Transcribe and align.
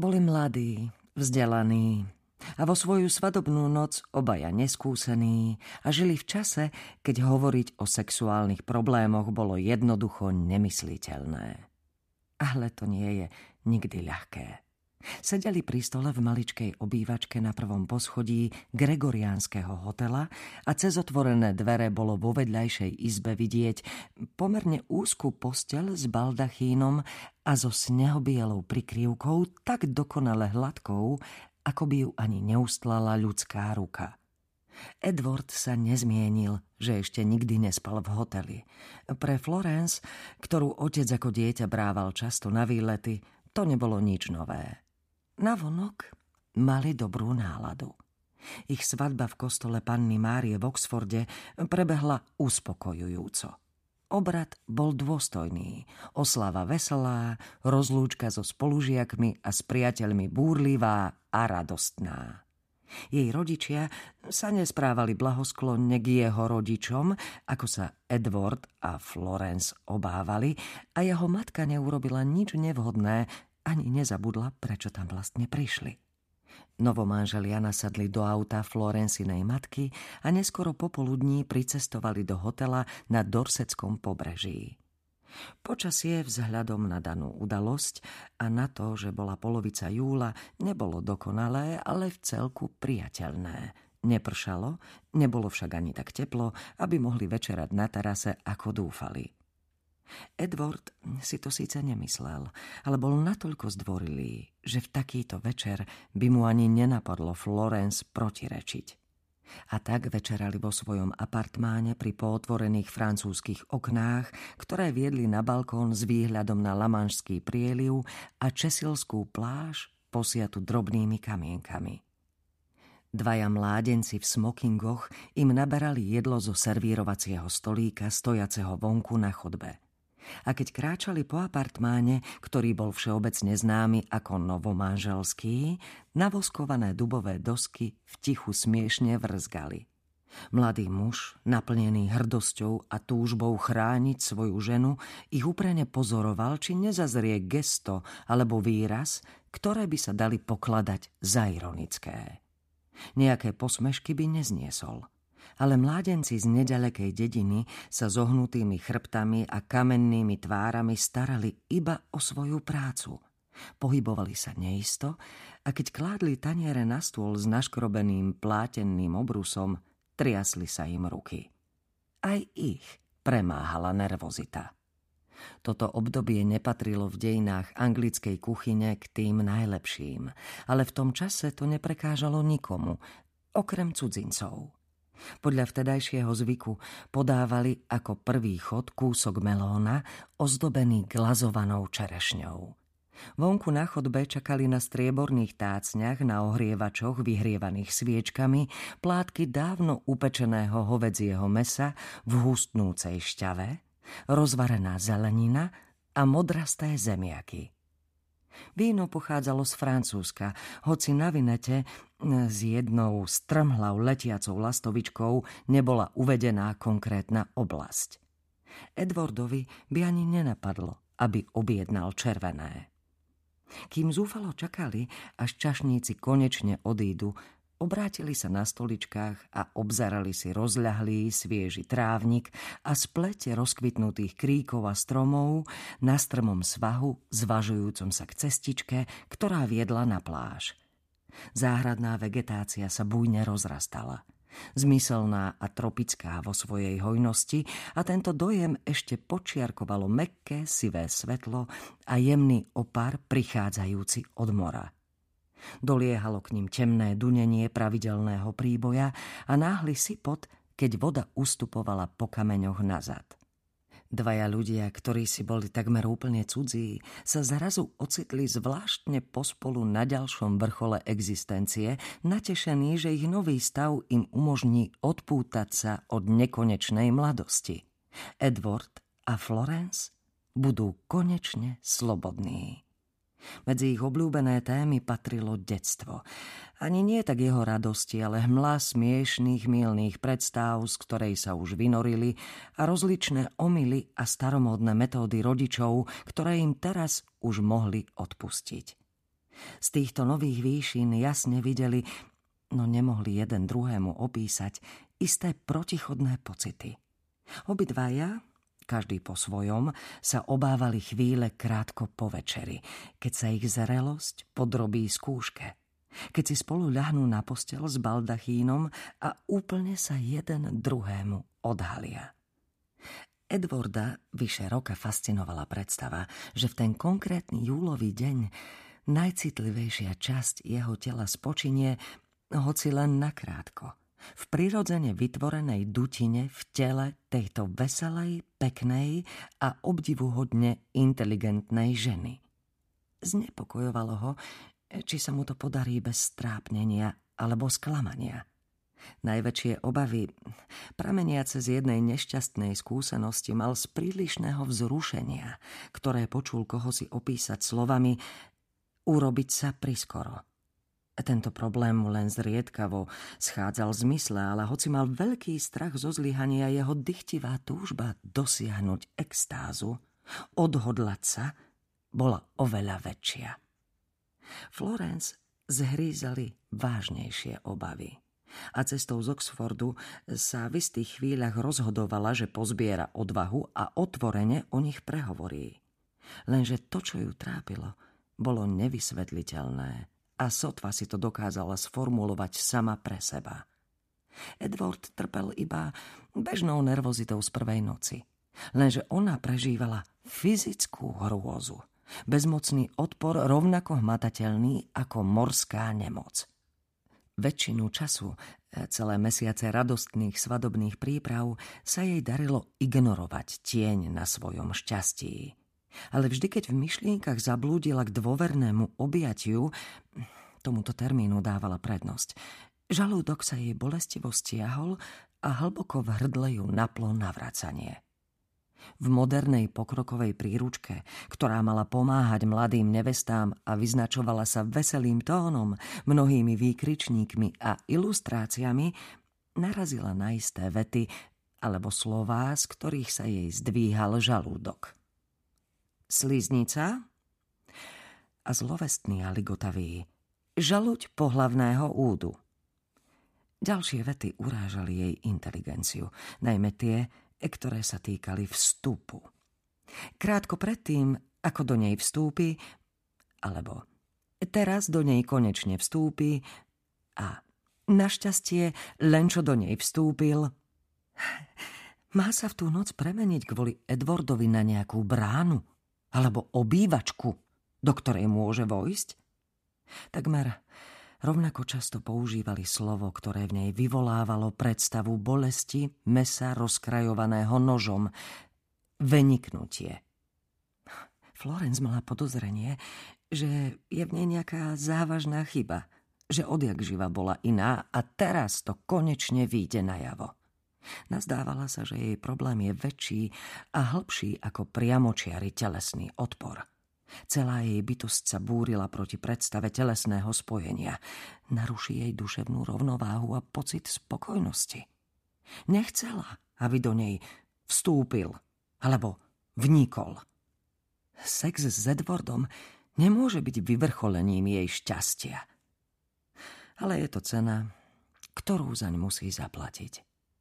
Boli 0.00 0.16
mladí, 0.16 0.88
vzdelaní 1.12 2.08
a 2.56 2.64
vo 2.64 2.72
svoju 2.72 3.12
svadobnú 3.12 3.68
noc 3.68 4.00
obaja 4.16 4.48
neskúsení 4.48 5.60
a 5.84 5.92
žili 5.92 6.16
v 6.16 6.24
čase, 6.24 6.64
keď 7.04 7.28
hovoriť 7.28 7.76
o 7.76 7.84
sexuálnych 7.84 8.64
problémoch 8.64 9.28
bolo 9.28 9.60
jednoducho 9.60 10.32
nemysliteľné. 10.32 11.68
Ale 12.40 12.66
to 12.72 12.88
nie 12.88 13.10
je 13.12 13.26
nikdy 13.68 14.00
ľahké. 14.08 14.69
Sedeli 15.20 15.64
pri 15.64 15.80
stole 15.80 16.12
v 16.12 16.20
maličkej 16.20 16.70
obývačke 16.80 17.40
na 17.40 17.56
prvom 17.56 17.88
poschodí 17.88 18.52
Gregoriánskeho 18.76 19.88
hotela 19.88 20.28
a 20.64 20.70
cez 20.76 21.00
otvorené 21.00 21.56
dvere 21.56 21.88
bolo 21.88 22.20
vo 22.20 22.36
vedľajšej 22.36 23.00
izbe 23.00 23.32
vidieť 23.32 23.84
pomerne 24.36 24.84
úzku 24.92 25.32
postel 25.32 25.96
s 25.96 26.04
baldachínom 26.04 27.00
a 27.44 27.52
so 27.56 27.72
snehobielou 27.72 28.64
prikryvkou 28.64 29.64
tak 29.64 29.88
dokonale 29.88 30.52
hladkou, 30.52 31.16
ako 31.64 31.82
by 31.88 31.96
ju 32.04 32.10
ani 32.20 32.44
neustlala 32.44 33.16
ľudská 33.16 33.72
ruka. 33.76 34.20
Edward 35.00 35.52
sa 35.52 35.76
nezmienil, 35.76 36.60
že 36.80 37.04
ešte 37.04 37.20
nikdy 37.20 37.68
nespal 37.68 38.00
v 38.00 38.08
hoteli. 38.16 38.58
Pre 39.04 39.36
Florence, 39.36 40.00
ktorú 40.40 40.80
otec 40.80 41.08
ako 41.20 41.28
dieťa 41.28 41.68
brával 41.68 42.16
často 42.16 42.48
na 42.48 42.64
výlety, 42.64 43.20
to 43.52 43.68
nebolo 43.68 44.00
nič 44.00 44.32
nové. 44.32 44.89
Navonok 45.40 46.12
mali 46.60 46.92
dobrú 46.92 47.32
náladu. 47.32 47.96
Ich 48.68 48.84
svadba 48.84 49.24
v 49.24 49.38
kostole 49.40 49.80
panny 49.80 50.20
Márie 50.20 50.60
v 50.60 50.68
Oxforde 50.68 51.24
prebehla 51.56 52.20
uspokojujúco. 52.36 53.48
Obrad 54.12 54.60
bol 54.68 54.92
dôstojný, 54.92 55.88
oslava 56.12 56.68
veselá, 56.68 57.40
rozlúčka 57.64 58.28
so 58.28 58.44
spolužiakmi 58.44 59.40
a 59.40 59.48
s 59.48 59.64
priateľmi 59.64 60.28
búrlivá 60.28 61.08
a 61.32 61.40
radostná. 61.48 62.44
Jej 63.08 63.32
rodičia 63.32 63.88
sa 64.28 64.52
nesprávali 64.52 65.16
blahosklonne 65.16 66.02
k 66.04 66.26
jeho 66.26 66.52
rodičom, 66.52 67.16
ako 67.48 67.66
sa 67.70 67.96
Edward 68.04 68.66
a 68.82 69.00
Florence 69.00 69.72
obávali, 69.88 70.52
a 70.98 71.00
jeho 71.00 71.30
matka 71.30 71.64
neurobila 71.64 72.26
nič 72.26 72.58
nevhodné, 72.58 73.30
ani 73.64 73.88
nezabudla, 73.90 74.56
prečo 74.58 74.88
tam 74.88 75.10
vlastne 75.10 75.46
prišli. 75.46 75.98
Novomanželia 76.80 77.60
nasadli 77.60 78.08
do 78.08 78.24
auta 78.24 78.64
Florencinej 78.64 79.44
matky 79.44 79.92
a 80.24 80.32
neskoro 80.32 80.72
popoludní 80.72 81.44
pricestovali 81.44 82.24
do 82.24 82.40
hotela 82.40 82.88
na 83.12 83.20
Dorseckom 83.20 84.00
pobreží. 84.00 84.80
Počasie 85.62 86.26
vzhľadom 86.26 86.90
na 86.90 86.98
danú 86.98 87.30
udalosť 87.38 88.02
a 88.42 88.50
na 88.50 88.66
to, 88.66 88.98
že 88.98 89.14
bola 89.14 89.38
polovica 89.38 89.86
júla, 89.86 90.34
nebolo 90.58 90.98
dokonalé, 90.98 91.78
ale 91.78 92.10
v 92.10 92.18
celku 92.18 92.74
priateľné. 92.82 93.76
Nepršalo, 94.00 94.80
nebolo 95.20 95.52
však 95.52 95.70
ani 95.76 95.92
tak 95.92 96.10
teplo, 96.10 96.56
aby 96.80 96.96
mohli 96.96 97.28
večerať 97.28 97.70
na 97.76 97.86
terase, 97.86 98.40
ako 98.42 98.72
dúfali. 98.72 99.39
Edward 100.36 100.92
si 101.20 101.36
to 101.38 101.52
síce 101.52 101.80
nemyslel, 101.80 102.48
ale 102.86 102.96
bol 102.96 103.16
natoľko 103.20 103.70
zdvorilý, 103.70 104.48
že 104.64 104.80
v 104.80 104.88
takýto 104.92 105.38
večer 105.40 105.84
by 106.16 106.26
mu 106.30 106.46
ani 106.46 106.66
nenapadlo 106.68 107.36
Florence 107.36 108.04
protirečiť. 108.06 109.00
A 109.74 109.82
tak 109.82 110.06
večerali 110.14 110.62
vo 110.62 110.70
svojom 110.70 111.10
apartmáne 111.10 111.98
pri 111.98 112.14
pootvorených 112.14 112.86
francúzskych 112.86 113.74
oknách, 113.74 114.30
ktoré 114.62 114.94
viedli 114.94 115.26
na 115.26 115.42
balkón 115.42 115.90
s 115.90 116.06
výhľadom 116.06 116.62
na 116.62 116.78
Lamanšský 116.78 117.42
prieliv 117.42 118.06
a 118.38 118.46
Česilskú 118.54 119.26
pláž 119.34 119.90
posiatu 120.14 120.62
drobnými 120.62 121.18
kamienkami. 121.18 122.02
Dvaja 123.10 123.50
mládenci 123.50 124.22
v 124.22 124.26
smokingoch 124.26 125.10
im 125.34 125.50
naberali 125.50 126.14
jedlo 126.14 126.38
zo 126.38 126.54
servírovacieho 126.54 127.50
stolíka 127.50 128.06
stojaceho 128.06 128.78
vonku 128.78 129.18
na 129.18 129.34
chodbe 129.34 129.89
a 130.46 130.50
keď 130.56 130.68
kráčali 130.74 131.22
po 131.22 131.40
apartmáne, 131.42 132.24
ktorý 132.40 132.74
bol 132.74 132.90
všeobecne 132.90 133.54
známy 133.54 134.06
ako 134.08 134.40
novomanželský, 134.40 135.78
navoskované 136.16 136.94
dubové 136.94 137.38
dosky 137.38 137.94
v 137.94 138.14
tichu 138.20 138.50
smiešne 138.50 139.18
vrzgali. 139.20 139.90
Mladý 140.54 140.86
muž, 140.86 141.34
naplnený 141.42 142.14
hrdosťou 142.14 142.86
a 142.86 142.96
túžbou 143.02 143.58
chrániť 143.58 144.18
svoju 144.22 144.56
ženu, 144.62 144.92
ich 145.34 145.42
úprene 145.42 145.90
pozoroval, 145.90 146.62
či 146.62 146.78
nezazrie 146.78 147.42
gesto 147.50 148.06
alebo 148.30 148.62
výraz, 148.62 149.26
ktoré 149.50 149.90
by 149.90 149.98
sa 149.98 150.12
dali 150.14 150.38
pokladať 150.38 151.10
za 151.18 151.50
ironické. 151.50 152.38
Nejaké 153.18 153.50
posmešky 153.50 154.14
by 154.14 154.38
nezniesol– 154.38 155.02
ale 155.60 155.76
mládenci 155.76 156.40
z 156.40 156.46
nedalekej 156.48 157.10
dediny 157.12 157.64
sa 157.92 158.08
zohnutými 158.08 158.80
chrbtami 158.80 159.48
a 159.48 159.60
kamennými 159.60 160.40
tvárami 160.40 160.96
starali 160.96 161.52
iba 161.72 161.98
o 162.12 162.18
svoju 162.18 162.64
prácu. 162.64 163.18
Pohybovali 163.76 164.32
sa 164.32 164.56
neisto 164.56 165.20
a 165.64 165.68
keď 165.70 165.86
kládli 165.92 166.40
taniere 166.40 166.88
na 166.88 167.04
stôl 167.04 167.36
s 167.36 167.44
naškrobeným 167.44 168.40
plátenným 168.40 169.12
obrusom, 169.18 169.76
triasli 170.16 170.64
sa 170.64 170.88
im 170.88 171.04
ruky. 171.04 171.44
Aj 172.24 172.40
ich 172.56 172.84
premáhala 173.20 173.92
nervozita. 173.92 174.72
Toto 175.64 175.88
obdobie 175.88 176.44
nepatrilo 176.44 177.08
v 177.08 177.16
dejinách 177.16 177.72
anglickej 177.72 178.36
kuchyne 178.40 178.96
k 179.00 179.04
tým 179.08 179.40
najlepším, 179.40 180.28
ale 180.68 180.82
v 180.84 180.92
tom 180.92 181.16
čase 181.16 181.52
to 181.56 181.64
neprekážalo 181.64 182.44
nikomu, 182.44 183.00
okrem 183.56 183.96
cudzincov. 183.96 184.79
Podľa 185.40 185.64
vtedajšieho 185.70 186.30
zvyku 186.32 186.76
podávali 187.12 187.80
ako 187.88 188.20
prvý 188.20 188.56
chod 188.60 188.92
kúsok 188.92 189.40
melóna 189.40 190.02
ozdobený 190.40 191.06
glazovanou 191.08 191.88
čerešňou. 191.88 192.80
Vonku 193.36 193.68
na 193.68 193.84
chodbe 193.84 194.24
čakali 194.24 194.64
na 194.64 194.80
strieborných 194.80 195.56
tácniach 195.60 196.24
na 196.24 196.40
ohrievačoch 196.48 197.20
vyhrievaných 197.20 197.92
sviečkami 197.92 198.72
plátky 199.04 199.44
dávno 199.52 200.00
upečeného 200.08 200.88
hovedzieho 200.88 201.44
mesa 201.44 201.92
v 202.24 202.40
hustnúcej 202.40 203.20
šťave, 203.20 203.68
rozvarená 204.32 204.96
zelenina 204.96 205.68
a 206.16 206.22
modrasté 206.24 206.96
zemiaky. 206.96 207.70
Víno 208.76 209.08
pochádzalo 209.08 209.62
z 209.64 209.72
Francúzska, 209.78 210.52
hoci 210.84 211.16
na 211.16 211.32
vinete 211.32 211.86
s 212.24 212.58
jednou 212.62 213.24
strmhlav 213.26 213.96
letiacou 213.98 214.60
lastovičkou 214.60 215.44
nebola 215.72 216.12
uvedená 216.14 216.76
konkrétna 216.76 217.48
oblasť. 217.56 218.20
Edwardovi 218.94 219.66
by 219.90 220.00
ani 220.04 220.24
nenapadlo, 220.28 221.16
aby 221.20 221.44
objednal 221.56 222.12
červené. 222.14 222.92
Kým 223.86 224.10
zúfalo 224.10 224.50
čakali, 224.52 225.06
až 225.38 225.50
čašníci 225.56 226.18
konečne 226.18 226.82
odídu, 226.82 227.34
Obrátili 227.80 228.36
sa 228.36 228.52
na 228.52 228.60
stoličkách 228.60 229.56
a 229.56 229.72
obzarali 229.72 230.36
si 230.36 230.52
rozľahlý, 230.52 231.32
svieži 231.32 231.88
trávnik 231.88 232.52
a 232.84 232.92
splete 232.92 233.56
rozkvitnutých 233.56 234.36
kríkov 234.36 234.84
a 234.84 234.92
stromov 234.92 235.64
na 236.04 236.20
strmom 236.20 236.60
svahu, 236.60 237.16
zvažujúcom 237.32 238.12
sa 238.12 238.28
k 238.28 238.36
cestičke, 238.36 239.08
ktorá 239.32 239.64
viedla 239.64 240.04
na 240.04 240.20
pláž. 240.20 240.76
Záhradná 241.54 242.16
vegetácia 242.16 242.86
sa 242.92 243.02
bujne 243.06 243.42
rozrastala. 243.46 244.22
Zmyselná 244.74 245.56
a 245.62 245.66
tropická 245.70 246.42
vo 246.42 246.50
svojej 246.50 246.98
hojnosti 246.98 247.62
a 247.94 248.02
tento 248.02 248.34
dojem 248.34 248.74
ešte 248.82 249.14
počiarkovalo 249.14 250.10
mekké, 250.10 250.66
sivé 250.66 251.06
svetlo 251.06 251.70
a 252.10 252.14
jemný 252.18 252.66
opar 252.74 253.22
prichádzajúci 253.22 254.36
od 254.42 254.50
mora– 254.50 254.86
Doliehalo 255.80 256.40
k 256.40 256.56
ním 256.56 256.66
temné 256.72 257.14
dunenie 257.16 257.68
pravidelného 257.68 258.50
príboja 258.56 259.12
a 259.46 259.52
náhly 259.56 259.92
sypot, 259.92 260.48
keď 260.74 260.90
voda 260.96 261.22
ustupovala 261.36 262.08
po 262.08 262.32
kameňoch 262.32 262.80
nazad. 262.80 263.39
Dvaja 264.10 264.50
ľudia, 264.50 264.90
ktorí 264.90 265.22
si 265.22 265.46
boli 265.46 265.70
takmer 265.70 266.02
úplne 266.02 266.42
cudzí, 266.42 266.98
sa 267.22 267.46
zrazu 267.46 267.94
ocitli 267.94 268.50
zvláštne 268.50 269.22
pospolu 269.22 269.86
na 269.86 270.02
ďalšom 270.02 270.58
vrchole 270.58 270.98
existencie, 271.06 271.94
natešení, 272.26 272.98
že 272.98 273.14
ich 273.14 273.30
nový 273.30 273.62
stav 273.62 274.02
im 274.10 274.26
umožní 274.34 274.90
odpútať 274.98 275.68
sa 275.70 275.92
od 276.10 276.26
nekonečnej 276.26 277.14
mladosti. 277.14 277.86
Edward 278.42 278.98
a 279.30 279.38
Florence 279.38 280.10
budú 280.58 280.98
konečne 281.06 281.78
slobodní. 281.78 282.89
Medzi 283.64 283.96
ich 283.96 284.02
obľúbené 284.02 284.60
témy 284.64 285.00
patrilo 285.04 285.56
detstvo. 285.56 286.24
Ani 286.80 287.04
nie 287.04 287.20
tak 287.20 287.40
jeho 287.40 287.60
radosti, 287.60 288.24
ale 288.24 288.40
hmla 288.44 288.80
smiešných 288.80 289.68
milných 289.68 290.16
predstav, 290.16 290.80
z 290.88 290.94
ktorej 290.96 291.34
sa 291.36 291.52
už 291.52 291.76
vynorili 291.76 292.36
a 292.80 292.88
rozličné 292.88 293.60
omily 293.60 294.08
a 294.16 294.24
staromódne 294.24 294.96
metódy 294.96 295.44
rodičov, 295.44 296.08
ktoré 296.24 296.56
im 296.60 296.76
teraz 296.80 297.24
už 297.44 297.60
mohli 297.60 298.08
odpustiť. 298.16 298.86
Z 299.80 299.88
týchto 299.92 300.24
nových 300.24 300.64
výšin 300.64 301.12
jasne 301.20 301.60
videli, 301.60 302.00
no 302.72 302.88
nemohli 302.88 303.36
jeden 303.44 303.68
druhému 303.68 304.16
opísať, 304.16 304.80
isté 305.20 305.52
protichodné 305.52 306.40
pocity. 306.40 306.96
Obidvaja, 307.68 308.40
každý 308.90 309.22
po 309.22 309.38
svojom, 309.38 309.94
sa 310.18 310.42
obávali 310.50 310.98
chvíle 310.98 311.54
krátko 311.54 312.10
po 312.10 312.26
večeri, 312.26 312.82
keď 313.22 313.32
sa 313.32 313.46
ich 313.54 313.62
zrelosť 313.62 314.50
podrobí 314.50 315.06
skúške. 315.06 315.78
Keď 316.34 316.42
si 316.42 316.58
spolu 316.58 316.90
ľahnú 316.90 317.22
na 317.22 317.46
postel 317.46 317.86
s 317.86 318.02
baldachínom 318.02 318.90
a 319.22 319.28
úplne 319.46 319.94
sa 319.94 320.18
jeden 320.18 320.82
druhému 320.82 321.62
odhalia. 321.62 322.34
Edwarda 323.46 324.18
vyše 324.34 324.66
roka 324.66 324.98
fascinovala 324.98 325.70
predstava, 325.70 326.26
že 326.54 326.66
v 326.70 326.74
ten 326.74 326.92
konkrétny 326.98 327.62
júlový 327.62 328.10
deň 328.10 328.38
najcitlivejšia 329.10 330.18
časť 330.18 330.66
jeho 330.66 330.94
tela 330.98 331.26
spočinie, 331.26 331.98
hoci 332.50 332.88
len 332.90 333.22
nakrátko, 333.22 333.99
v 334.20 334.44
prirodzene 334.52 335.16
vytvorenej 335.16 335.88
dutine 335.90 336.52
v 336.52 336.60
tele 336.70 337.06
tejto 337.32 337.70
veselej, 337.72 338.44
peknej 338.60 339.24
a 339.64 339.74
obdivuhodne 339.84 340.92
inteligentnej 340.92 341.96
ženy. 341.96 342.40
Znepokojovalo 343.20 344.14
ho, 344.20 344.32
či 345.04 345.16
sa 345.16 345.32
mu 345.32 345.44
to 345.44 345.56
podarí 345.56 346.00
bez 346.00 346.32
strápnenia 346.32 347.12
alebo 347.40 347.68
sklamania– 347.68 348.44
Najväčšie 349.20 349.84
obavy, 349.84 350.28
prameniace 350.96 351.60
z 351.60 351.80
jednej 351.80 352.00
nešťastnej 352.04 352.72
skúsenosti, 352.76 353.52
mal 353.56 353.76
z 353.76 353.88
prílišného 353.92 354.64
vzrušenia, 354.64 355.60
ktoré 355.92 356.28
počul 356.28 356.64
koho 356.64 356.92
si 356.92 357.08
opísať 357.08 357.60
slovami 357.60 358.16
urobiť 359.08 359.48
sa 359.48 359.68
priskoro. 359.72 360.49
Tento 361.20 361.52
problém 361.52 361.94
mu 361.94 362.08
len 362.08 362.32
zriedkavo 362.32 363.06
schádzal 363.38 363.92
z 363.92 364.02
mysle, 364.08 364.40
ale 364.40 364.64
hoci 364.66 364.88
mal 364.88 365.06
veľký 365.06 365.54
strach 365.60 365.94
zo 365.94 366.10
zlyhania, 366.10 366.72
jeho 366.72 366.96
dychtivá 366.96 367.60
túžba 367.62 368.16
dosiahnuť 368.24 369.14
extázu, 369.20 370.00
odhodlať 370.56 371.22
sa, 371.22 371.44
bola 372.10 372.42
oveľa 372.58 372.96
väčšia. 373.04 373.50
Florence 374.74 375.38
zhrízali 375.70 376.50
vážnejšie 376.74 377.62
obavy 377.62 378.18
a 378.74 378.82
cestou 378.82 379.22
z 379.22 379.30
Oxfordu 379.30 379.94
sa 380.34 380.66
v 380.66 380.82
istých 380.82 381.22
chvíľach 381.22 381.54
rozhodovala, 381.54 382.34
že 382.34 382.50
pozbiera 382.50 383.14
odvahu 383.14 383.70
a 383.78 383.94
otvorene 383.94 384.66
o 384.74 384.82
nich 384.82 385.06
prehovorí. 385.06 385.78
Lenže 386.50 386.90
to, 386.90 386.98
čo 386.98 387.22
ju 387.22 387.30
trápilo, 387.34 387.94
bolo 388.34 388.66
nevysvetliteľné 388.66 390.19
a 390.40 390.48
sotva 390.48 390.88
si 390.88 391.04
to 391.04 391.20
dokázala 391.20 391.76
sformulovať 391.76 392.56
sama 392.56 392.96
pre 392.96 393.20
seba. 393.20 393.68
Edward 394.56 395.12
trpel 395.12 395.52
iba 395.60 395.92
bežnou 396.32 396.80
nervozitou 396.80 397.44
z 397.44 397.50
prvej 397.52 397.84
noci. 397.84 398.24
Lenže 398.72 399.04
ona 399.12 399.36
prežívala 399.36 400.08
fyzickú 400.24 401.20
hrôzu. 401.20 401.84
Bezmocný 402.26 402.90
odpor 402.98 403.46
rovnako 403.46 404.02
hmatateľný 404.02 404.90
ako 404.96 405.22
morská 405.22 405.94
nemoc. 405.94 406.50
Väčšinu 407.38 407.86
času, 407.88 408.34
e, 408.34 408.36
celé 408.90 409.16
mesiace 409.16 409.70
radostných 409.70 410.34
svadobných 410.34 410.98
príprav, 410.98 411.56
sa 411.86 412.02
jej 412.02 412.20
darilo 412.20 412.66
ignorovať 412.82 413.62
tieň 413.62 414.10
na 414.10 414.26
svojom 414.26 414.74
šťastí. 414.74 415.54
Ale 416.14 416.30
vždy, 416.30 416.46
keď 416.46 416.64
v 416.70 416.80
myšlienkach 416.86 417.38
zablúdila 417.42 418.06
k 418.06 418.14
dôvernému 418.14 418.98
objatiu, 418.98 419.74
tomuto 420.60 420.92
termínu 420.92 421.40
dávala 421.40 421.80
prednosť. 421.80 422.36
Žalúdok 422.90 423.46
sa 423.46 423.54
jej 423.54 423.72
bolestivo 423.72 424.34
stiahol 424.34 424.98
a 425.46 425.48
hlboko 425.62 426.02
v 426.02 426.08
hrdle 426.20 426.48
ju 426.58 426.66
naplo 426.66 427.14
navracanie. 427.14 428.02
V 429.00 429.12
modernej 429.12 429.68
pokrokovej 429.68 430.32
príručke, 430.32 431.04
ktorá 431.28 431.60
mala 431.60 431.84
pomáhať 431.84 432.48
mladým 432.48 432.88
nevestám 432.88 433.52
a 433.68 433.76
vyznačovala 433.76 434.48
sa 434.48 434.64
veselým 434.64 435.20
tónom, 435.20 435.76
mnohými 436.08 436.56
výkričníkmi 436.56 437.60
a 437.60 437.76
ilustráciami, 437.84 438.92
narazila 439.60 440.16
na 440.16 440.32
isté 440.32 440.72
vety 440.72 441.06
alebo 441.60 441.92
slová, 441.92 442.56
z 442.56 442.64
ktorých 442.72 443.10
sa 443.12 443.28
jej 443.28 443.52
zdvíhal 443.52 444.16
žalúdok. 444.16 444.99
Sliznica 446.10 447.06
a 448.42 448.50
zlovestný 448.50 449.22
a 449.22 449.30
ligotavý 449.30 450.02
žaluť 450.58 451.14
pohlavného 451.14 451.86
údu. 451.86 452.34
Ďalšie 453.62 454.02
vety 454.02 454.28
urážali 454.42 454.92
jej 455.06 455.14
inteligenciu, 455.30 456.10
najmä 456.42 456.74
tie, 456.74 457.06
ktoré 457.38 457.86
sa 457.86 458.02
týkali 458.02 458.42
vstupu. 458.50 459.22
Krátko 460.18 460.58
predtým, 460.58 461.14
ako 461.46 461.62
do 461.62 461.78
nej 461.78 461.94
vstúpi, 461.94 462.58
alebo 463.46 463.86
teraz 464.50 464.90
do 464.90 465.06
nej 465.06 465.22
konečne 465.22 465.78
vstúpi 465.78 466.42
a 467.22 467.38
našťastie 467.86 468.74
len 469.06 469.30
čo 469.30 469.46
do 469.46 469.54
nej 469.54 469.78
vstúpil, 469.78 470.50
má 472.18 472.28
sa 472.34 472.50
v 472.50 472.54
tú 472.58 472.66
noc 472.66 472.98
premeniť 472.98 473.42
kvôli 473.46 473.78
Edwardovi 473.86 474.50
na 474.50 474.66
nejakú 474.66 475.06
bránu 475.06 475.62
alebo 476.14 476.50
obývačku, 476.54 477.30
do 477.80 477.92
ktorej 477.94 478.26
môže 478.26 478.66
vojsť? 478.66 479.08
Takmer 480.14 480.54
rovnako 481.22 481.66
často 481.66 481.98
používali 482.00 482.64
slovo, 482.64 483.10
ktoré 483.10 483.46
v 483.50 483.56
nej 483.56 483.70
vyvolávalo 483.74 484.54
predstavu 484.54 485.18
bolesti 485.20 485.90
mesa 486.08 486.56
rozkrajovaného 486.56 487.56
nožom. 487.60 488.08
Veniknutie. 489.00 490.04
Florence 491.32 491.80
mala 491.80 492.04
podozrenie, 492.04 492.76
že 493.32 493.80
je 493.88 494.04
v 494.04 494.12
nej 494.12 494.26
nejaká 494.28 494.76
závažná 494.76 495.40
chyba, 495.48 495.88
že 496.28 496.44
odjak 496.44 496.84
živa 496.84 497.08
bola 497.08 497.40
iná 497.40 497.88
a 497.88 498.00
teraz 498.04 498.60
to 498.60 498.76
konečne 498.84 499.48
vyjde 499.48 499.80
najavo. 499.80 500.39
Nazdávala 501.12 501.68
sa, 501.68 501.84
že 501.84 501.96
jej 501.96 502.16
problém 502.16 502.70
je 502.70 502.72
väčší 502.72 503.22
a 503.76 503.94
hlbší 503.94 504.40
ako 504.40 504.68
priamočiary 504.68 505.52
telesný 505.52 506.08
odpor. 506.16 506.64
Celá 507.26 507.66
jej 507.66 507.82
bytosť 507.82 508.22
sa 508.22 508.38
búrila 508.38 508.86
proti 508.86 509.18
predstave 509.18 509.74
telesného 509.74 510.30
spojenia. 510.30 510.94
Naruší 511.50 512.06
jej 512.06 512.12
duševnú 512.14 512.62
rovnováhu 512.62 513.34
a 513.34 513.42
pocit 513.42 513.90
spokojnosti. 513.90 514.86
Nechcela, 515.66 516.38
aby 516.62 516.78
do 516.78 516.94
nej 516.94 517.18
vstúpil 517.66 518.30
alebo 518.80 519.18
vnikol. 519.58 520.22
Sex 521.20 521.66
s 521.66 521.84
Edwardom 521.84 522.46
nemôže 522.96 523.42
byť 523.44 523.56
vyvrcholením 523.60 524.46
jej 524.46 524.68
šťastia. 524.70 525.38
Ale 526.80 526.96
je 527.04 527.08
to 527.12 527.20
cena, 527.20 527.68
ktorú 528.32 528.72
zaň 528.72 528.96
musí 528.96 529.28
zaplatiť. 529.28 530.09